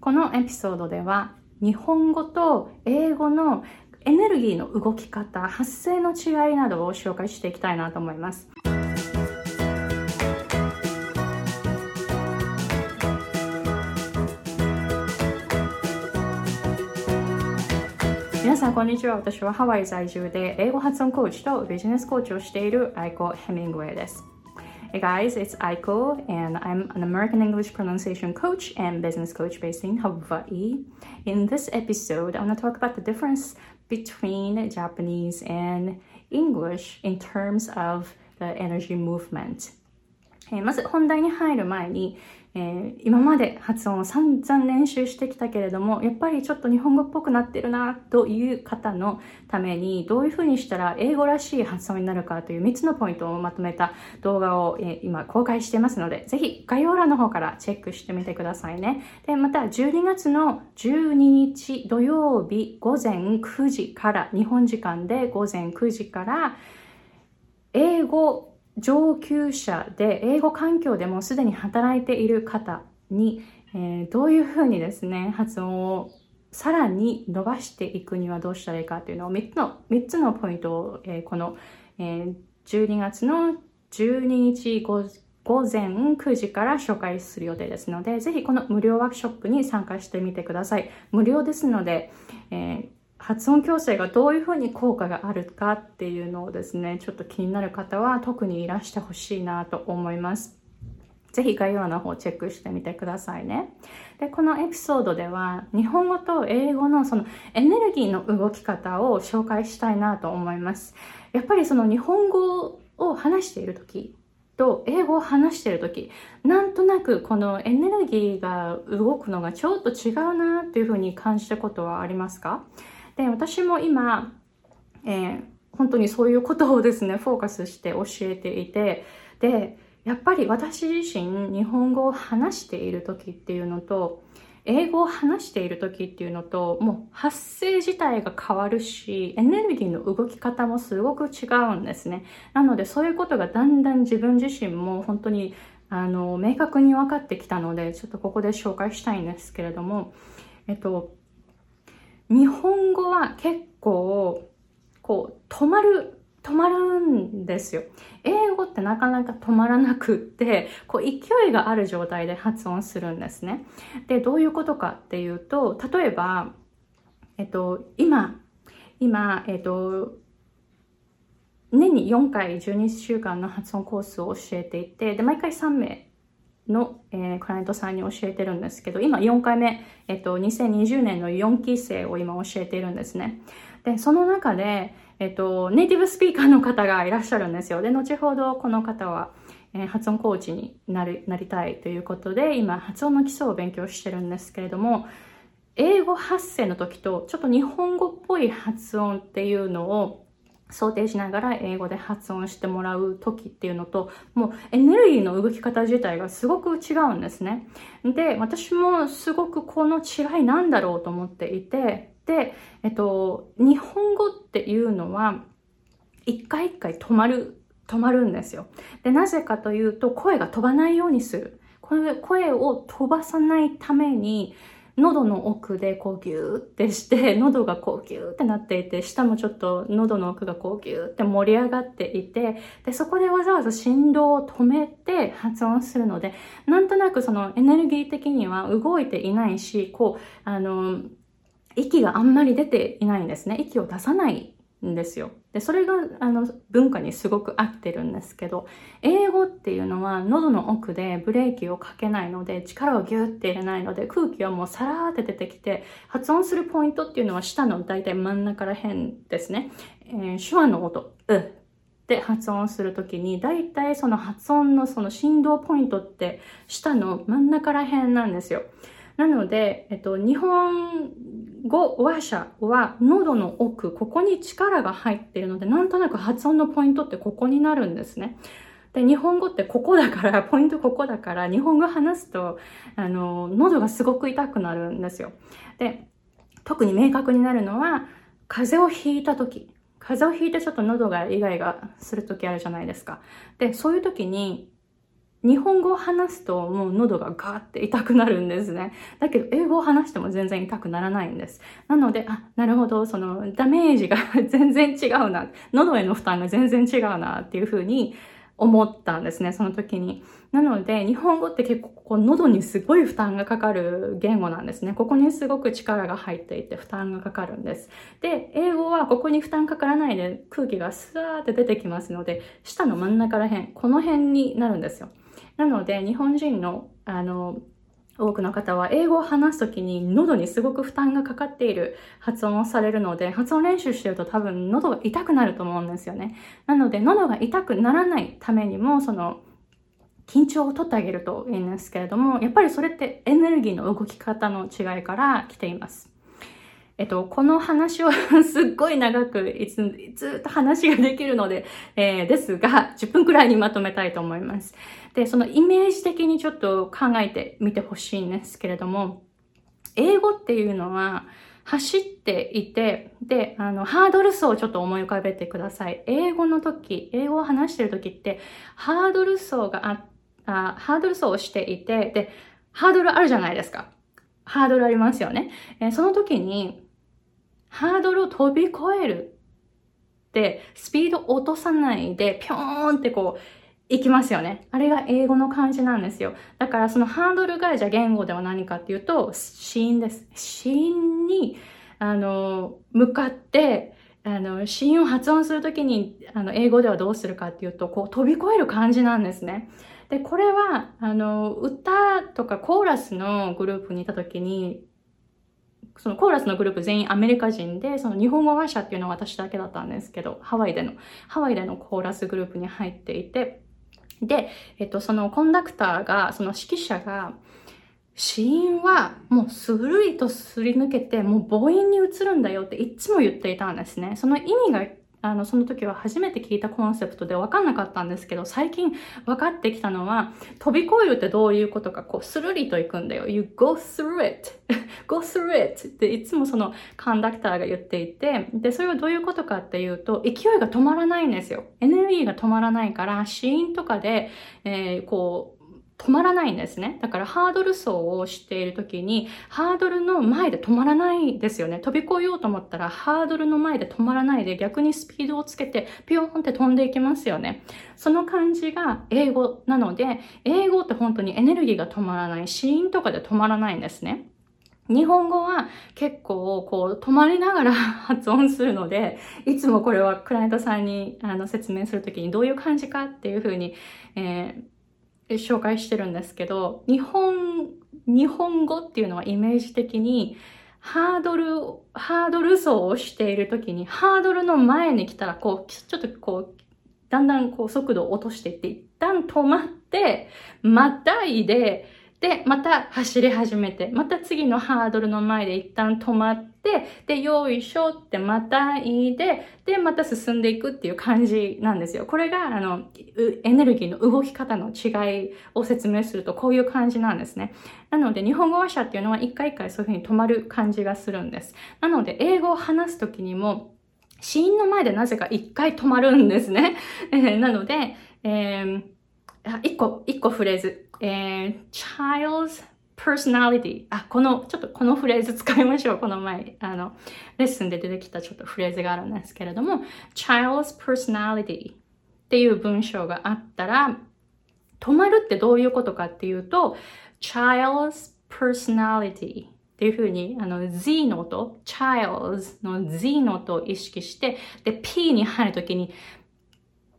[0.00, 3.64] このエピソードでは日本語と英語の
[4.06, 8.48] エネルギーの動き方、発声の違いなどを紹介していきたいなと思います。
[18.42, 19.16] 皆さん、こんにちは。
[19.16, 24.24] 私はハワイ在住で英語発音コーチとビジネスコーチをしているアイコ・ヘミングウェイです。
[24.91, 29.97] Hey guys, it's Aiko, and I'm an American English pronunciation coach and business coach based in
[29.97, 30.85] Hawaii.
[31.25, 33.55] In this episode, I want to talk about the difference
[33.89, 35.99] between Japanese and
[36.31, 39.71] English in terms of the energy movement.
[40.63, 42.17] まず本題に入る前に、
[42.52, 53.92] えー、今まで発音を散々練習してきたけれども、やっぱりちょっと日本語っぽくなってるなという方のために、どういうふうにしたら英語らしい発音になるかという3つのポイントをまとめた
[54.22, 59.04] 動画を、えー、今公開してますので、ぜひ概要欄の方からチェックしてみてくださいね。
[59.26, 66.56] で、また12月の12日土曜日午前9時から、日本時間で午前9時から、
[67.72, 73.42] 英語上級者で英語環境でもすでに働いている方に、
[73.74, 76.10] えー、どういうふうにですね、発音を
[76.52, 81.56] さらに伸ばしていくにはどうしたらいいかというのを3つの、3つのポイントを、えー、この、
[81.98, 82.34] えー、
[82.66, 83.54] 12月の
[83.92, 90.90] 12日午前9時から紹介する予定ですので、ぜひこの無料ワークショップに参加してみてください。
[91.12, 92.12] 無料ですので、
[92.50, 100.58] えー発音矯正がどういうふうに効果があるかっていうのをですね、ちょっと気になる方は特にいらしてほしいなと思います。
[101.32, 103.72] ぜひ概要欄の方チェックしてみてくださいね。
[104.18, 110.94] で、このエピソードでは日本語と英語のそのエネルギーの動き方を紹介したいなと思います。
[111.32, 114.16] やっぱりその日本語を話している時
[114.56, 116.10] と英語を話している時、
[116.42, 122.64] なんとなくこのエネルギーが動くのがちょっと違うなっていうふうに感じたことはありますか？
[123.16, 124.32] で、私も今、
[125.04, 125.42] えー、
[125.76, 129.04] 本当にそういうことをですね、フォーカスして教えていて、
[129.40, 134.22] で、やっぱり私自身日本語を話している時っていうのと、
[134.66, 142.24] 英語を話している時っていうのと、もう発声自体が変わるし、エネルギーの動き方もすごく違うんですね。
[142.52, 145.54] なのでそういうことがだんだん自分自身も本当に
[145.88, 150.14] あの、明確に分かってきたので、ちょっとここで紹介したいんですけれども、
[150.68, 151.16] えっと、
[152.30, 154.48] 日本語は結構、
[155.02, 157.82] こう、止まる、止まるんですよ。
[158.22, 163.64] 英語ってなかなか止まらなくって、こう、勢いがある状態で発音するんですね。
[164.06, 166.54] で、どういうことかっていうと、例えば、
[167.36, 168.40] えっと、今、
[169.00, 170.14] 今、えっと、
[171.72, 176.09] 年に4回12週間の発音コースを教えていて、で、毎回3名
[176.68, 183.40] の、えー、クライアントさんに教えてるんですけど、今4回目、えっと、2020年の4期生を今教えているんですね。
[183.84, 187.82] で、その中で、えっと、ネイティブスピーカーの方がいらっしゃるんですよ。
[187.82, 189.30] で、後ほどこの方は、
[189.74, 195.06] えー、発音コーチになりなりたいということで、今、発音の基礎を勉強してるんですけれども、
[195.76, 200.26] 英語発声の時と、ちょっと日本語っぽい発音っていうのを
[200.70, 207.68] 想定しながら英語で発音してもらう時っていうのと、もうエネルギーの動き方自体がすごく違うんですね。
[208.04, 215.44] で、私もすごくこの違いなんだろうと思っていて、で、えっと、日本語っていうのは、
[216.26, 218.66] 一回一回止まる、止まるんですよ。
[219.02, 221.60] で、なぜかというと、声が飛ばないようにする。
[222.22, 224.54] 声を飛ばさないために、
[225.00, 236.34] 喉の奥でこうギューってして、 喉がこうギューってなっていて、舌もちょっと喉の奥がこうギューって盛り上がっていて、で、そこでわざわざ振動を止めて発音するので、
[236.66, 241.00] なんとなくそのエネルギー的には動いていないし、こう、あの、
[241.76, 243.56] 息があんまり出ていないんですね。
[243.58, 244.54] 息を出さない
[244.84, 245.30] んですよ。
[245.52, 248.66] で、それが、あの、文化にすごく合ってるんですけど、
[249.02, 259.70] 英語っていうのは喉の奥でブレーキをかけないので、力をギュって入れないので、空気はもうさらーって出てきて、発音するポイントっていうのは下の大体真ん中ら辺ですね。
[260.06, 261.42] えー、手話の音、うっ
[262.06, 268.62] て発音するときに、大体その発音のその振動ポイントって下の真ん中ら辺なんですよ。
[269.20, 271.10] なので、えっと、日本
[271.66, 278.38] 語話者は喉の奥、ここに力が入っているので、なんとなく発音のポイントってここになるんですね。
[278.94, 282.58] で、日本語ってここだから、 ポイントここだから、日本語話すと、
[282.96, 285.32] あの、喉がすごく痛くなるんですよ。
[285.76, 286.08] で、
[286.64, 288.06] 特に明確になるのは、
[288.48, 289.74] 風邪をひいた時。
[289.98, 293.20] 風邪をひいてちょっと喉がイガイガする時あるじゃないですか。
[293.58, 294.72] で、そういう時に、
[295.42, 298.92] 日本語を話すともう喉がガーって痛くなるんですね。
[299.18, 301.60] だけど英語を話しても全然痛くならないんです。
[301.88, 305.48] なので、あ、なるほど、そのダメージが 全然違うな。
[305.72, 308.14] 喉への負担が全然違うなっていうふうに
[308.58, 310.22] 思ったんですね、その時に。
[310.52, 314.92] なので、日本語って結構こう喉にすごい負担がかかる言語なんですね。
[314.92, 317.88] ここにすごく力が入っていて負担がかかるんです。
[318.20, 325.08] で、英語はここに負担かからないで空気がスーって出てきますので、舌の真ん中ら辺、この辺になるんですよ。
[325.60, 327.58] なので、日本人の、あの、
[328.16, 336.34] 多くの方は英語を話すときに喉にすごく負担がかかっている発音をされるので、発音練習してると多分喉が痛くなると思うんですよね。
[336.66, 339.40] なので、喉が痛くならないためにも、その、
[340.26, 346.09] 緊張を取ってあげるといいんですけれども、やっぱりそれってエネルギーの動き方の違いから来ています。
[347.00, 351.64] えっと、この話をすっごい長くいつ、ずっと話ができるので、
[351.96, 354.74] えー、ですが、10分くらいにまとめたいと思います。
[355.14, 359.22] で、そのイメージ的にちょっと考えてみてほしいんですけれども、
[359.96, 361.24] 英語っていうのは、
[361.64, 366.04] 走っていて、で、あの、ハードル層をちょっと思い浮かべてください。
[366.06, 368.40] 英語の時、英語を話してる時って、
[368.74, 370.04] ハードル層があ
[370.44, 372.30] あ、ハードル層をしていて、で、
[372.72, 373.88] ハードルあるじゃないですか。
[374.44, 375.50] ハードルありますよね。
[375.78, 376.89] えー、その時に、
[377.70, 379.38] ハードルを飛び越える
[380.28, 383.40] って、スピード落とさないで、ぴょーんってこう、
[383.88, 384.68] 行きますよね。
[384.70, 386.34] あれが英語の漢字なんですよ。
[386.58, 390.28] だからそのハードルがじゃあ言語では何かっていうと、死因です。
[390.34, 391.56] 死因に、
[391.98, 399.68] あの、向かって、あの、死因を発音するときに、あの、英語ではどうするかっていうと、こう飛び越える漢字なんですね。
[400.08, 404.84] で、これは、あの、歌とかコーラスのグループにいたときに、
[406.02, 410.92] そのコーラスのグループ全員アメリカ人で、その日本語話者っていうのは私だけだったんですけど、ハワイでの、
[411.28, 413.60] ハワイでのコーラスグループに入っていて、
[414.22, 414.48] で、
[414.78, 417.34] えっと、そのコンダクターが、その指揮者が、
[418.14, 424.16] 死因はもうスルリとすり抜けて、もう母音に移るんだよっていつも言っていたんですね。
[424.16, 424.86] その意味が
[425.22, 428.92] あの、その時は初めて聞いたコンセプトで分かんなかったんですけど、最近
[429.26, 433.28] 分かってきたのは、飛び越えるってどういうことか、こう、スルリと行くんだよ。
[433.28, 434.59] You go through it.
[435.10, 435.88] Go through it.
[435.88, 441.64] っていつもそのカンダクターが言っていて、で、それはどういうことかっていうと、勢いが止まらないんですよ。
[441.80, 444.30] エネルギーが止まらないから、死因とかで、
[444.62, 445.60] えー、こう、
[445.98, 446.98] 止まらないんですね。
[447.02, 451.78] だからハードル走をしている時に、ハードルの前で止まらないですよね。
[451.78, 457.64] 飛び越えようと思ったら、ハードルの前で止まらないで、逆にスピードをつけて、ピヨーンって飛んでいきますよね。
[457.96, 464.30] その感じが英語なので、英語って本当にエネルギーが止まらない、死因とかで止まらないんですね。
[464.90, 473.74] 日本語は結構こう止まりながら 発音するので、いつもこれはクライアントさんにあの説明するときにどういう感じかっていうふうに、
[474.16, 474.80] えー
[475.36, 477.68] 紹介してるんですけど、日本、
[478.06, 480.36] 日本語っていうのはイメージ的に、
[480.80, 481.44] ハードル、
[481.92, 486.60] ハードル走をしている時に、ハードルの前に来たら、こう、ちょっとこう、
[487.10, 490.28] だんだんこう速度を落としていって、一旦止まって、
[490.62, 491.86] またいで、
[492.20, 502.04] で、また走り始めて、また次のハードルの前で一旦止まって、で、よいしょってまたいで、で、また進んでいくっていう感じなんですよ。
[502.04, 502.90] これが、あの、
[503.42, 507.54] エネルギーの動き方の違いを説明するとこういう感じなんですね。
[507.88, 511.54] なので、日本語話者っていうのは一回一回そういうふうに止まる感じがするんです。
[511.80, 513.74] なので、英語を話すときにも、
[514.20, 516.76] 死因の前でなぜか一回止まるんですね。
[517.40, 518.82] なので、えー、
[519.62, 520.86] 一個、一個フレーズ。
[521.00, 522.62] えー、child's
[522.96, 525.98] personality あ、この、ちょっとこのフレーズ 使いましょう。
[525.98, 526.96] この前、あの、
[527.38, 529.82] レッスンで出てきたちょっとフレーズがあるんですけれども、
[530.14, 531.76] child's personality っ
[532.28, 533.98] ていう文章があったら、
[534.78, 536.76] 止まるってどういうことかっていうと、
[537.20, 545.88] child's personality っていうふうに、あの、Z の音、child's の Z の音を意識して、で、P に入るときに、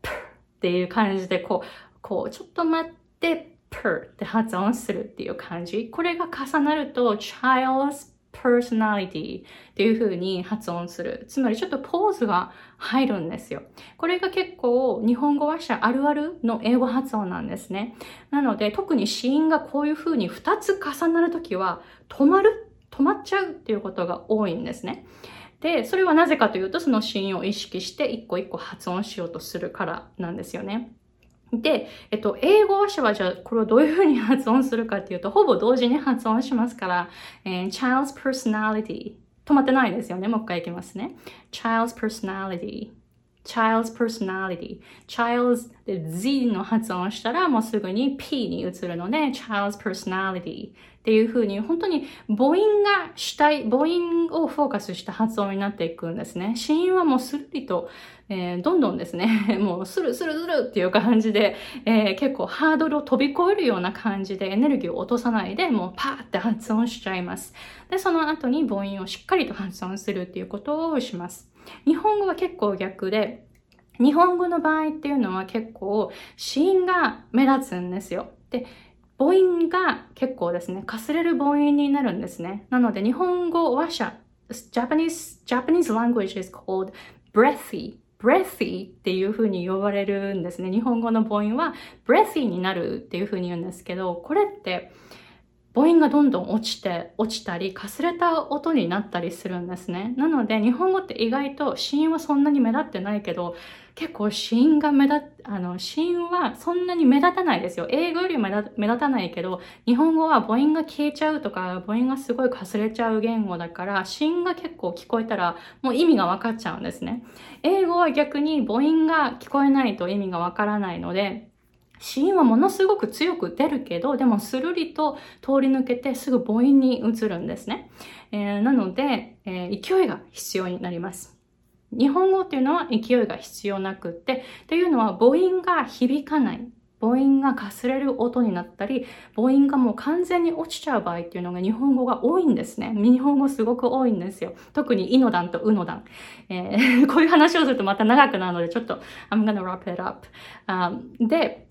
[0.01, 0.13] p っ
[0.61, 5.89] ていう感じで、こう、こう、ちょっと待って、per って発音するっていう感じ。
[5.89, 9.43] これが重なると child's personality っ
[9.75, 11.25] ていう風に発音する。
[11.27, 13.63] つまりちょっとポーズが入るんですよ。
[13.97, 17.95] これが結構日本語話者あるあるの英語発音なんですね。
[18.29, 25.05] なので特に子音がこういう風に2つ重なるときは止まる、止まっちゃうっていうことが多いんですね。
[25.61, 30.95] で、それはなぜかというと、その子音を意識して一個一個発音しようとするからなんですよね。
[31.53, 37.09] で、えっと、英語話者はじゃあ、これをどういうふうに発音するかっていうと、ほぼ同時に発音しますから、
[37.43, 39.13] えー、child's personality
[39.45, 40.27] 止まってないですよね。
[40.27, 41.15] もう一回いきますね。
[41.51, 42.91] child's personality
[43.43, 44.79] child's personality.
[45.07, 50.69] child's で Z の発音したらもうすぐに P に移るので child's personality
[51.01, 56.55] っていう風に本当に母音が主体、母音をフォーカスした発音になっていくんですね。
[56.55, 57.89] 子音はもうスルリと、
[58.29, 61.55] えー、どんどんですね、 もうスルスルスルっていう感じで、
[61.85, 67.55] えー、結構ハードルを飛び越えるような感じでエネルギーを落とさないでもうパーって発音しちゃいます。
[67.89, 71.50] で、その後に母音をしっかりと発音するっていうことをします。
[71.85, 73.45] 日本語は結構逆で、
[73.99, 78.31] 日本語の場合っていうのは結構子音が目立つんですよ。
[78.49, 78.65] で、
[79.17, 82.65] 母音が結構ですね、かすれる母音になるんですね。
[82.69, 84.17] なので、日本語話者、
[84.49, 86.91] Japanese, Japanese language is called
[87.33, 87.97] breathy.
[88.19, 90.71] breathy っていう風に呼ばれるんですね。
[90.71, 91.73] 日本語の母音は
[92.07, 94.91] breathy になるっていう風に言うんですけど、これって
[95.73, 100.13] 母音がどんどん落ちて、落ちたり、かすれた音になったりするんですね。
[100.17, 103.55] なので、日本語って意外と子音はそんなに目立ってないけど、
[103.95, 107.87] 結構子音が目立あの、子音はそんなに目立たないですよ。
[107.89, 117.23] 英語より目立目立たないけど、日本語は母音が消えちゃうとか、母音がすごいかすれちゃう言語だから、子音が結構聞こえたら、もう意味がわかっちゃうんですね。
[117.63, 121.50] 英語は逆に母音が聞こえないと意味がわからないので、
[122.01, 127.89] 死因はものすごく強く出るけど、でもスルリと通り抜けてすぐ母音に移るんですね。
[128.31, 131.37] えー、なので、えー、勢いが必要になります。
[131.91, 136.67] 日本語っていうのは勢いが必要なくって、っていうのは母音が響かない。
[136.99, 142.93] 母音がかすれる音になったり、母音がもう完全に落ちちゃう場合っていうのが日本語が多いんですね。
[142.95, 144.53] 日本語すごく多いんですよ。
[144.73, 146.03] 特にイノダンとウノダン。
[146.49, 148.99] えー、 こういう話をするとまた長くなるので、ちょっと
[149.31, 150.27] I'm gonna wrap it up、
[151.19, 151.67] で、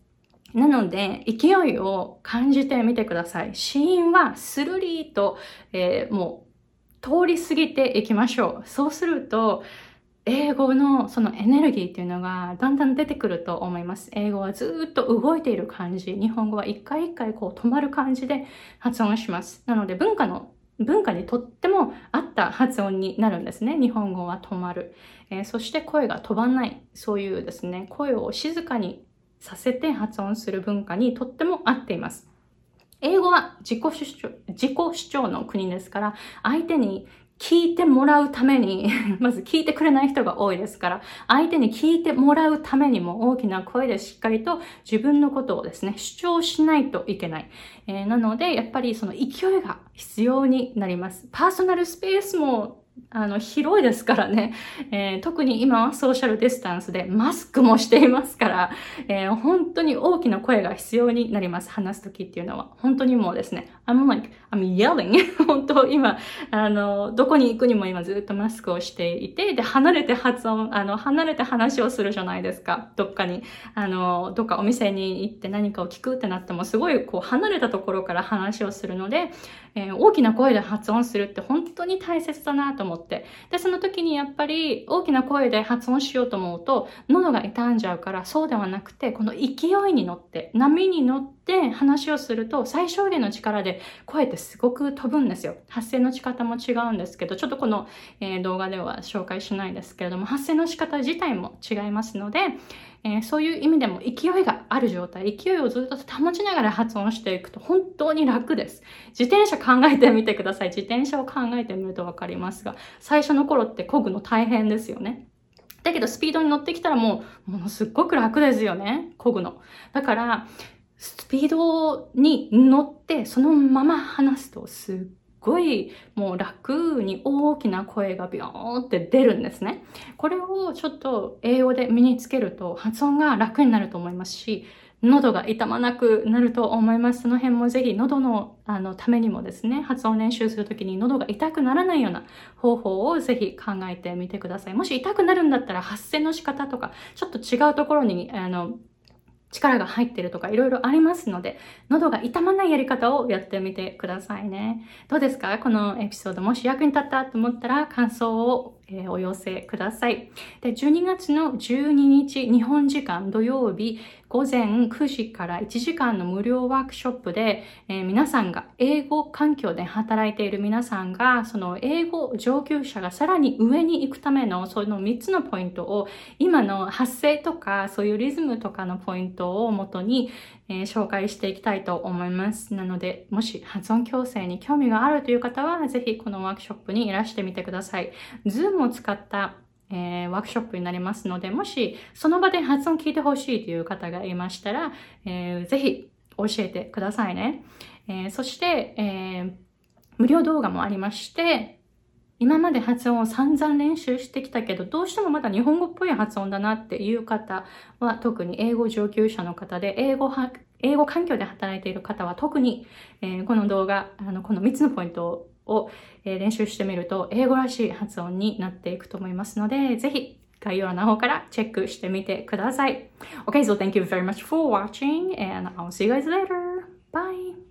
[0.55, 3.55] なので、勢いを感じてみてください。
[3.55, 5.39] 死因はスルリーと、
[5.73, 6.47] えー、も
[7.03, 8.69] う通り過ぎていきましょう。
[8.69, 9.63] そうすると、
[10.27, 14.11] 英語のそのエネルギーっていうのがだんだん出てくると思います。
[14.13, 16.15] 英語はずっと動いている感じ。
[16.15, 18.47] 日本語は一回一回こう止まる感じで
[18.79, 19.63] 発音します。
[19.67, 23.79] なので文化の文化にとっても合った発音になるんですね。
[23.79, 24.95] 日本語は止まる。
[25.31, 26.83] えー、そして声が飛ばない。
[26.95, 29.05] そういうですね、声を静かに
[29.41, 32.29] させて発音する文化にとっても合っています。
[33.01, 47.51] 英語は自己主張、自己主張の国ですから、相手に聞いてもらうために まず聞いてくれない人が多いですから、相手に聞いてもらうためにも大きな声でしっかりと自分のことをですね、主張しないといけない。
[47.87, 51.27] えー、なので、やっぱりその勢いが必要になります。
[51.33, 54.53] パーソナルスペースもあの、広いですからね、
[54.93, 58.71] えー、特に今はソーシャルディスタンスでマスクもしていますから、
[59.09, 61.71] えー、本当に大きな声が必要になります。
[61.71, 62.71] 話すときっていうのは。
[62.79, 65.17] 本当にもうですね、I'm like, I'm yelling.
[65.47, 66.19] 本当今、
[66.51, 72.91] あの、どこに行くにも今ずっとマスクをしていて、で、離れて発音、あの、離れて話をするじゃないですか。
[72.97, 73.43] どっかに、
[73.75, 79.31] あの、どっかお店に行って何かを聞くってなっても、すごいこう離れたところから話をするので、
[79.75, 83.27] えー、大きな声で発音するって本当に大切だなと思って。
[83.51, 91.40] で、その時にやっぱり大きな声で発音しようと思うと、喉が傷んじゃうから、そうではなくて、この勢いに乗って、波に乗って
[91.73, 95.57] 話をすると、最小限の力で声ってすごく飛ぶんですよ。
[95.69, 97.89] 発声の仕方も違うんですけど、ちょっとこの、
[98.21, 102.41] えー、動画では紹介しないですけれども、発声の仕方自体も違いますので、
[103.03, 108.83] えー、そういう意味でも勢いがある状態、勢いをずっと保ちながら発音していくと本当に楽です。
[109.19, 110.69] 自転車考えてみてください。
[110.69, 115.27] 自転車を考えてみるとわかりますが、最初の頃って漕ぐの大変ですよね。
[115.83, 119.13] だけどスピードに乗ってきたらもう、ものすっごく楽ですよね。
[119.19, 119.63] 漕ぐの。
[119.93, 120.47] だから、
[121.01, 124.99] スピードに乗ってそのまま話すとすっ
[125.41, 129.83] ごいもう楽に大きな声がビョーンって出るんですね。
[130.19, 134.67] これをちょっと英語で身につけると発音が楽になると思いますし、
[135.03, 137.23] 喉が痛まなくなると思います。
[137.23, 142.25] その辺もぜひ喉のあのためにもですね、発音練習するときに喉が痛くならないような
[142.57, 144.75] 方法をぜひ考えてみてください。
[144.75, 148.75] もし痛くなるんだったら発声の仕方とか、ちょっと違うところにあの
[149.51, 154.87] 力が入ってるとかいろいろありますので、喉が痛まないやり方をやってみてくださいね。
[155.09, 155.59] どうですか？
[155.59, 160.31] このエピソードもし役に立ったと思ったら感想をえ、お寄せください。
[160.61, 164.01] で、12月の12日、日本時間土曜日、
[164.31, 176.07] 午前9時から1時間の無料ワークショップで、えー、皆さんが英語環境で働いている皆さんが、その英語上級者がさらに上に行くためのその3つのポイントを、
[176.39, 180.31] 今の発声とか、そういうリズムとかのポイントをもとに、
[180.69, 182.73] えー、紹介していきたいと思います。
[182.73, 188.13] なので、もし発音矯正に興味があるという方は、ぜひこのワークショップにいらしてみてください。
[188.47, 189.57] Zoom を使った
[189.91, 194.93] えー、ワークショップになりますので、もしその場で発音聞いてほしいという方がいましたら、
[195.25, 197.65] えー、ぜひ教えてくださいね。
[198.09, 199.53] えー、そして、えー、
[200.19, 201.81] 無料動画もありまして、
[202.41, 207.67] 今まで発音を散々練習してきたけど、どうしてもまだ日本語っぽい発音だなっていう方
[207.99, 210.51] は、特に英語上級者の方で、英語は、
[210.83, 212.87] 英語環境で働いている方は特に、
[213.21, 215.91] えー、この動画、あの、この3つのポイントを、を、
[216.25, 223.09] 練習してみると、英語らしい発音になっていくと思いますので、ぜひ概要欄の方からチェックしてみてください。
[223.47, 226.85] Okay, so thank you very much for watching and I'll see you guys later.
[227.13, 227.70] Bye!